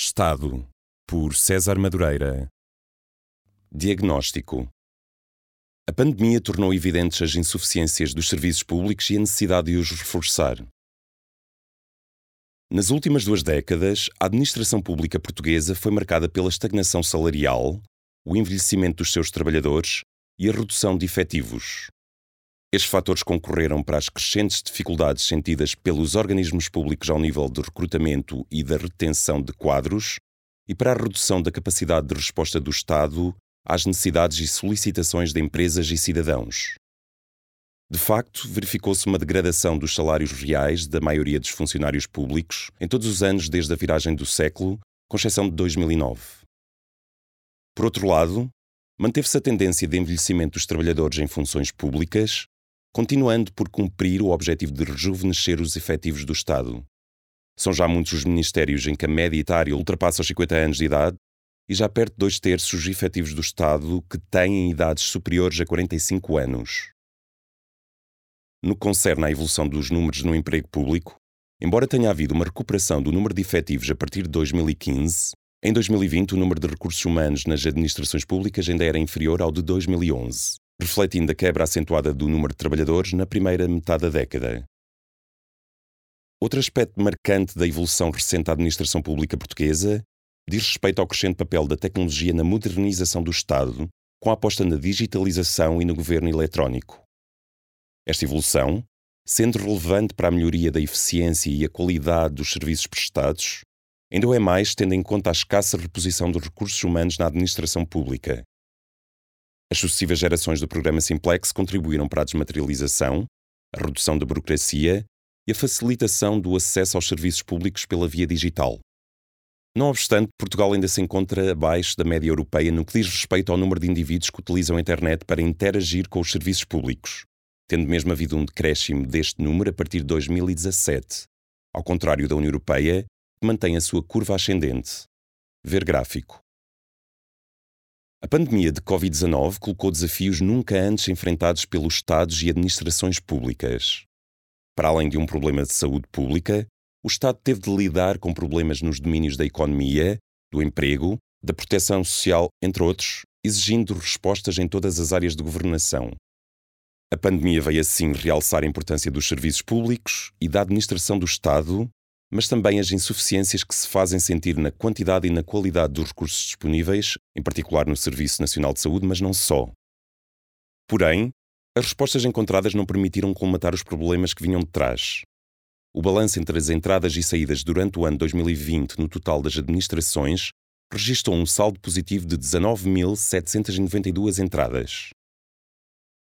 [0.00, 0.64] Estado,
[1.08, 2.48] por César Madureira.
[3.68, 4.68] Diagnóstico.
[5.88, 10.64] A pandemia tornou evidentes as insuficiências dos serviços públicos e a necessidade de os reforçar.
[12.70, 17.82] Nas últimas duas décadas, a administração pública portuguesa foi marcada pela estagnação salarial,
[18.24, 20.02] o envelhecimento dos seus trabalhadores
[20.38, 21.88] e a redução de efetivos.
[22.70, 28.46] Estes fatores concorreram para as crescentes dificuldades sentidas pelos organismos públicos ao nível de recrutamento
[28.50, 30.18] e da retenção de quadros
[30.68, 33.34] e para a redução da capacidade de resposta do Estado
[33.66, 36.74] às necessidades e solicitações de empresas e cidadãos.
[37.90, 43.06] De facto, verificou-se uma degradação dos salários reais da maioria dos funcionários públicos em todos
[43.06, 46.20] os anos desde a viragem do século, com exceção de 2009.
[47.74, 48.50] Por outro lado,
[49.00, 52.46] manteve-se a tendência de envelhecimento dos trabalhadores em funções públicas,
[52.92, 56.84] continuando por cumprir o objetivo de rejuvenescer os efetivos do Estado.
[57.56, 60.84] São já muitos os ministérios em que a média etária ultrapassa os 50 anos de
[60.84, 61.16] idade
[61.68, 65.66] e já perto de dois terços os efetivos do Estado que têm idades superiores a
[65.66, 66.92] 45 anos.
[68.62, 71.16] No que concerne à evolução dos números no emprego público,
[71.60, 76.34] embora tenha havido uma recuperação do número de efetivos a partir de 2015, em 2020
[76.34, 81.32] o número de recursos humanos nas administrações públicas ainda era inferior ao de 2011 refletindo
[81.32, 84.64] a quebra acentuada do número de trabalhadores na primeira metade da década.
[86.40, 90.02] Outro aspecto marcante da evolução recente da administração pública portuguesa
[90.48, 93.88] diz respeito ao crescente papel da tecnologia na modernização do Estado,
[94.22, 97.02] com a aposta na digitalização e no governo eletrónico.
[98.06, 98.82] Esta evolução,
[99.26, 103.60] sendo relevante para a melhoria da eficiência e a qualidade dos serviços prestados,
[104.10, 107.84] ainda o é mais tendo em conta a escassa reposição dos recursos humanos na administração
[107.84, 108.42] pública,
[109.70, 113.26] as sucessivas gerações do programa Simplex contribuíram para a desmaterialização,
[113.74, 115.04] a redução da burocracia
[115.46, 118.78] e a facilitação do acesso aos serviços públicos pela via digital.
[119.76, 123.58] Não obstante, Portugal ainda se encontra abaixo da média europeia no que diz respeito ao
[123.58, 127.24] número de indivíduos que utilizam a internet para interagir com os serviços públicos,
[127.68, 131.24] tendo mesmo havido um decréscimo deste número a partir de 2017,
[131.74, 133.04] ao contrário da União Europeia,
[133.38, 135.04] que mantém a sua curva ascendente.
[135.64, 136.40] Ver gráfico.
[138.20, 144.06] A pandemia de Covid-19 colocou desafios nunca antes enfrentados pelos Estados e administrações públicas.
[144.76, 146.66] Para além de um problema de saúde pública,
[147.04, 150.18] o Estado teve de lidar com problemas nos domínios da economia,
[150.52, 156.10] do emprego, da proteção social, entre outros, exigindo respostas em todas as áreas de governação.
[157.12, 161.88] A pandemia veio assim realçar a importância dos serviços públicos e da administração do Estado
[162.30, 166.44] mas também as insuficiências que se fazem sentir na quantidade e na qualidade dos recursos
[166.44, 169.70] disponíveis, em particular no Serviço Nacional de Saúde, mas não só.
[170.88, 171.30] Porém,
[171.76, 175.22] as respostas encontradas não permitiram colmatar os problemas que vinham de trás.
[175.94, 180.50] O balanço entre as entradas e saídas durante o ano 2020 no total das administrações
[180.92, 185.10] registrou um saldo positivo de 19.792 entradas.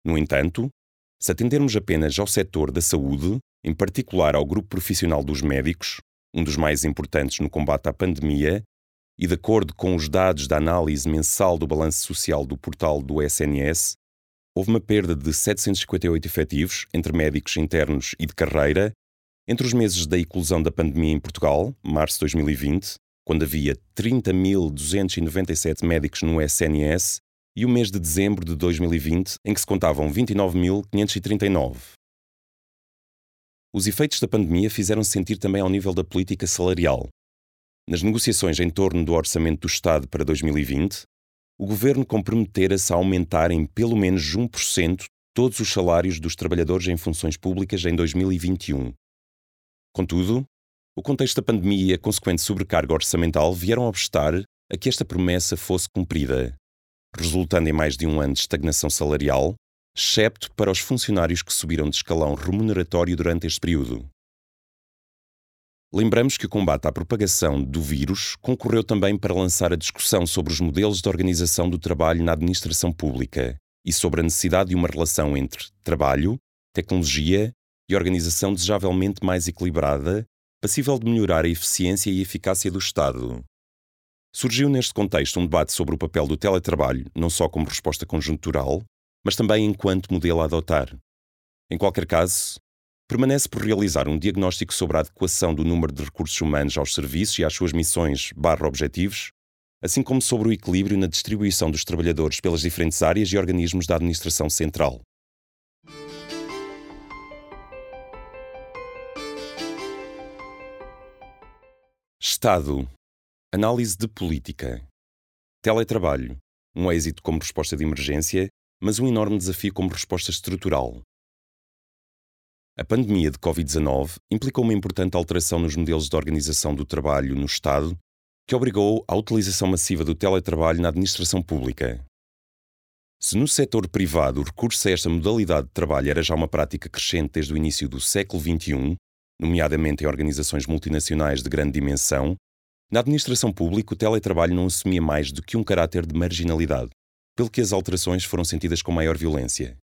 [0.05, 0.69] No entanto,
[1.21, 6.01] se atendermos apenas ao setor da saúde, em particular ao grupo profissional dos médicos,
[6.35, 8.63] um dos mais importantes no combate à pandemia,
[9.19, 13.23] e de acordo com os dados da análise mensal do balanço social do portal do
[13.23, 13.95] SNS,
[14.55, 18.93] houve uma perda de 758 efetivos entre médicos internos e de carreira
[19.49, 22.95] entre os meses da eclosão da pandemia em Portugal, março de 2020,
[23.27, 27.19] quando havia 30.297 médicos no SNS,
[27.57, 31.77] e o mês de dezembro de 2020, em que se contavam 29.539.
[33.75, 37.09] Os efeitos da pandemia fizeram-se sentir também ao nível da política salarial.
[37.89, 41.03] Nas negociações em torno do orçamento do Estado para 2020,
[41.59, 46.97] o governo comprometera-se a aumentar em pelo menos 1% todos os salários dos trabalhadores em
[46.97, 48.95] funções públicas em 2021.
[49.93, 50.45] Contudo,
[50.97, 54.41] o contexto da pandemia e a consequente sobrecarga orçamental vieram obstar
[54.71, 56.55] a que esta promessa fosse cumprida,
[57.17, 59.57] resultando em mais de um ano de estagnação salarial
[59.97, 64.09] excepto para os funcionários que subiram de escalão remuneratório durante este período.
[65.93, 70.53] Lembramos que o combate à propagação do vírus concorreu também para lançar a discussão sobre
[70.53, 73.57] os modelos de organização do trabalho na administração pública
[73.87, 76.37] e sobre a necessidade de uma relação entre trabalho,
[76.75, 77.53] tecnologia
[77.89, 80.27] e organização desejavelmente mais equilibrada
[80.65, 83.45] passível de melhorar a eficiência e eficácia do Estado.
[84.35, 88.83] Surgiu neste contexto um debate sobre o papel do teletrabalho, não só como resposta conjuntural,
[89.25, 90.95] mas também enquanto modelo a adotar.
[91.71, 92.61] Em qualquer caso,
[93.09, 97.39] permanece por realizar um diagnóstico sobre a adequação do número de recursos humanos aos serviços
[97.39, 99.31] e às suas missões barra objetivos,
[99.83, 103.97] assim como sobre o equilíbrio na distribuição dos trabalhadores pelas diferentes áreas e organismos da
[103.97, 105.01] administração central.
[112.21, 112.89] Estado.
[113.53, 114.87] Análise de política.
[115.63, 116.37] Teletrabalho.
[116.75, 118.49] Um êxito como resposta de emergência,
[118.85, 121.01] mas um enorme desafio como resposta estrutural.
[122.77, 127.47] A pandemia de Covid-19 implicou uma importante alteração nos modelos de organização do trabalho no
[127.47, 127.97] Estado,
[128.47, 132.05] que obrigou à utilização massiva do teletrabalho na administração pública.
[133.19, 136.87] Se no setor privado o recurso a esta modalidade de trabalho era já uma prática
[136.87, 138.97] crescente desde o início do século XXI,
[139.41, 142.37] nomeadamente em organizações multinacionais de grande dimensão,
[142.93, 146.91] na administração pública o teletrabalho não assumia mais do que um caráter de marginalidade,
[147.37, 149.77] pelo que as alterações foram sentidas com maior violência.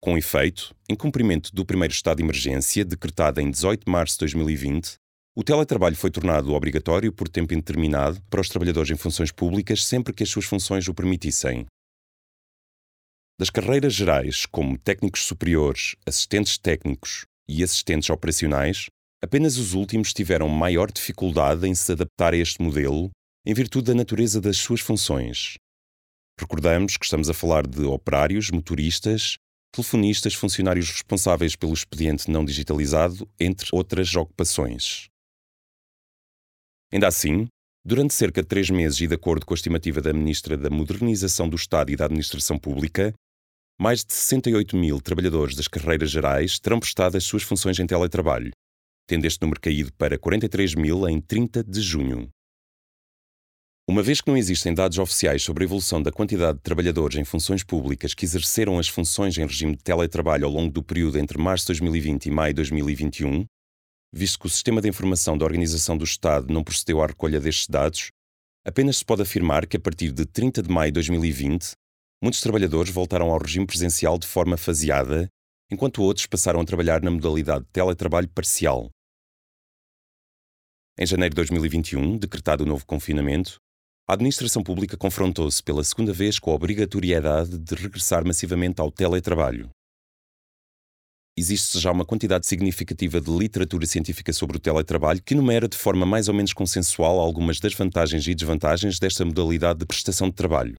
[0.00, 4.20] Com efeito, em cumprimento do primeiro estado de emergência, decretado em 18 de março de
[4.20, 4.94] 2020,
[5.34, 10.12] o teletrabalho foi tornado obrigatório por tempo indeterminado para os trabalhadores em funções públicas sempre
[10.12, 11.66] que as suas funções o permitissem.
[13.38, 18.86] Das carreiras gerais, como técnicos superiores, assistentes técnicos, e assistentes operacionais,
[19.22, 23.10] apenas os últimos tiveram maior dificuldade em se adaptar a este modelo
[23.44, 25.56] em virtude da natureza das suas funções.
[26.38, 29.38] Recordamos que estamos a falar de operários, motoristas,
[29.72, 35.08] telefonistas, funcionários responsáveis pelo expediente não digitalizado, entre outras ocupações.
[36.92, 37.46] Ainda assim,
[37.84, 41.48] durante cerca de três meses e de acordo com a estimativa da Ministra da Modernização
[41.48, 43.14] do Estado e da Administração Pública,
[43.78, 48.50] mais de 68 mil trabalhadores das carreiras gerais terão prestado as suas funções em teletrabalho,
[49.06, 52.28] tendo este número caído para 43 mil em 30 de junho.
[53.88, 57.24] Uma vez que não existem dados oficiais sobre a evolução da quantidade de trabalhadores em
[57.24, 61.38] funções públicas que exerceram as funções em regime de teletrabalho ao longo do período entre
[61.38, 63.46] março de 2020 e maio de 2021,
[64.12, 67.68] visto que o Sistema de Informação da Organização do Estado não procedeu à recolha destes
[67.68, 68.10] dados,
[68.66, 71.70] apenas se pode afirmar que a partir de 30 de maio de 2020
[72.20, 75.28] muitos trabalhadores voltaram ao regime presencial de forma faseada,
[75.70, 78.90] enquanto outros passaram a trabalhar na modalidade de teletrabalho parcial.
[80.98, 83.60] Em janeiro de 2021, decretado o novo confinamento,
[84.08, 89.68] a administração pública confrontou-se pela segunda vez com a obrigatoriedade de regressar massivamente ao teletrabalho.
[91.36, 96.06] Existe já uma quantidade significativa de literatura científica sobre o teletrabalho que enumera de forma
[96.06, 100.76] mais ou menos consensual algumas das vantagens e desvantagens desta modalidade de prestação de trabalho.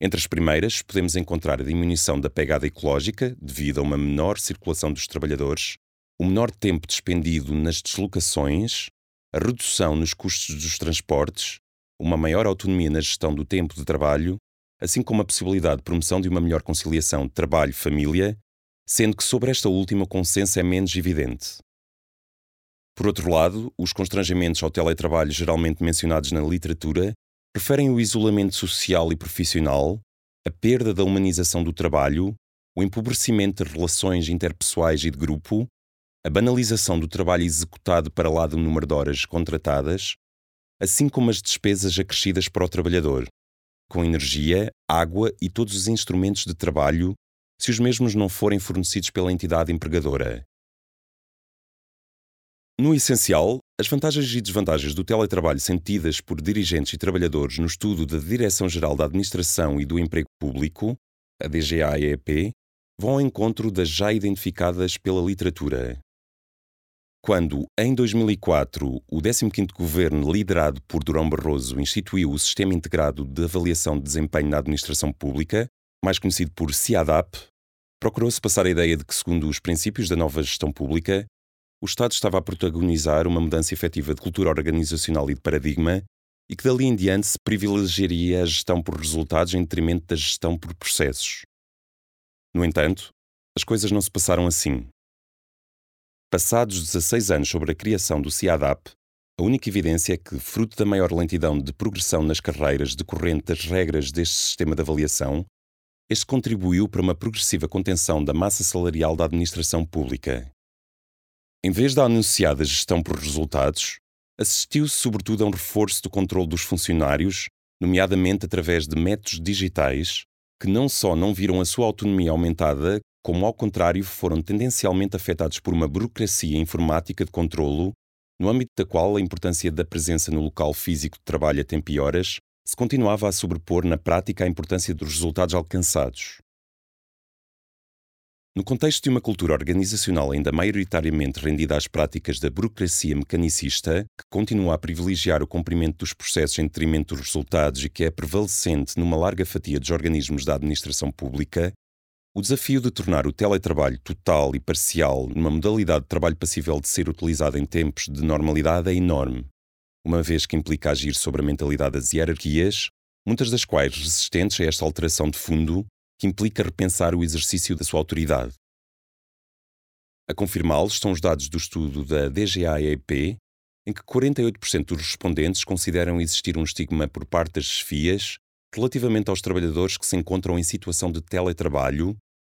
[0.00, 4.92] Entre as primeiras, podemos encontrar a diminuição da pegada ecológica, devido a uma menor circulação
[4.92, 5.74] dos trabalhadores,
[6.18, 8.86] o menor tempo despendido nas deslocações,
[9.32, 11.60] a redução nos custos dos transportes,
[12.02, 14.36] uma maior autonomia na gestão do tempo de trabalho,
[14.80, 18.36] assim como a possibilidade de promoção de uma melhor conciliação trabalho-família,
[18.84, 21.58] sendo que sobre esta última o consenso é menos evidente.
[22.96, 27.12] Por outro lado, os constrangimentos ao teletrabalho geralmente mencionados na literatura
[27.56, 30.00] referem o isolamento social e profissional,
[30.46, 32.34] a perda da humanização do trabalho,
[32.76, 35.68] o empobrecimento de relações interpessoais e de grupo,
[36.26, 40.16] a banalização do trabalho executado para lá do número de horas contratadas,
[40.82, 43.28] assim como as despesas acrescidas para o trabalhador,
[43.88, 47.14] com energia, água e todos os instrumentos de trabalho,
[47.60, 50.44] se os mesmos não forem fornecidos pela entidade empregadora.
[52.80, 58.04] No essencial, as vantagens e desvantagens do teletrabalho sentidas por dirigentes e trabalhadores no estudo
[58.04, 60.96] da Direção-Geral da Administração e do Emprego Público,
[61.40, 62.50] a DGAEP,
[63.00, 66.00] vão ao encontro das já identificadas pela literatura.
[67.24, 73.44] Quando, em 2004, o 15º governo liderado por Durão Barroso instituiu o Sistema Integrado de
[73.44, 75.68] Avaliação de Desempenho na Administração Pública,
[76.04, 77.46] mais conhecido por CIADAP,
[78.00, 81.24] procurou-se passar a ideia de que, segundo os princípios da nova gestão pública,
[81.80, 86.02] o Estado estava a protagonizar uma mudança efetiva de cultura organizacional e de paradigma
[86.50, 90.58] e que dali em diante se privilegiaria a gestão por resultados em detrimento da gestão
[90.58, 91.42] por processos.
[92.52, 93.10] No entanto,
[93.56, 94.88] as coisas não se passaram assim.
[96.32, 98.92] Passados 16 anos sobre a criação do CIADAP,
[99.38, 103.66] a única evidência é que, fruto da maior lentidão de progressão nas carreiras decorrente das
[103.66, 105.44] regras deste sistema de avaliação,
[106.08, 110.50] este contribuiu para uma progressiva contenção da massa salarial da administração pública.
[111.62, 113.98] Em vez da anunciada gestão por resultados,
[114.40, 120.22] assistiu-se sobretudo a um reforço do controle dos funcionários, nomeadamente através de métodos digitais,
[120.58, 125.60] que não só não viram a sua autonomia aumentada, como ao contrário foram tendencialmente afetados
[125.60, 127.92] por uma burocracia informática de controlo,
[128.40, 131.90] no âmbito da qual a importância da presença no local físico de trabalho a tempo
[131.90, 136.38] e horas se continuava a sobrepor na prática à importância dos resultados alcançados.
[138.54, 144.26] No contexto de uma cultura organizacional ainda maioritariamente rendida às práticas da burocracia mecanicista, que
[144.30, 148.98] continua a privilegiar o cumprimento dos processos em detrimento dos resultados e que é prevalecente
[148.98, 151.72] numa larga fatia dos organismos da administração pública,
[152.34, 156.88] o desafio de tornar o teletrabalho total e parcial numa modalidade de trabalho passível de
[156.88, 159.46] ser utilizado em tempos de normalidade é enorme,
[160.04, 162.88] uma vez que implica agir sobre a mentalidade das hierarquias,
[163.26, 165.84] muitas das quais resistentes a esta alteração de fundo
[166.18, 168.54] que implica repensar o exercício da sua autoridade.
[170.26, 173.36] A confirmá-los estão os dados do estudo da DGAEP,
[173.86, 178.38] em que 48% dos respondentes consideram existir um estigma por parte das chefias
[178.74, 182.16] relativamente aos trabalhadores que se encontram em situação de teletrabalho,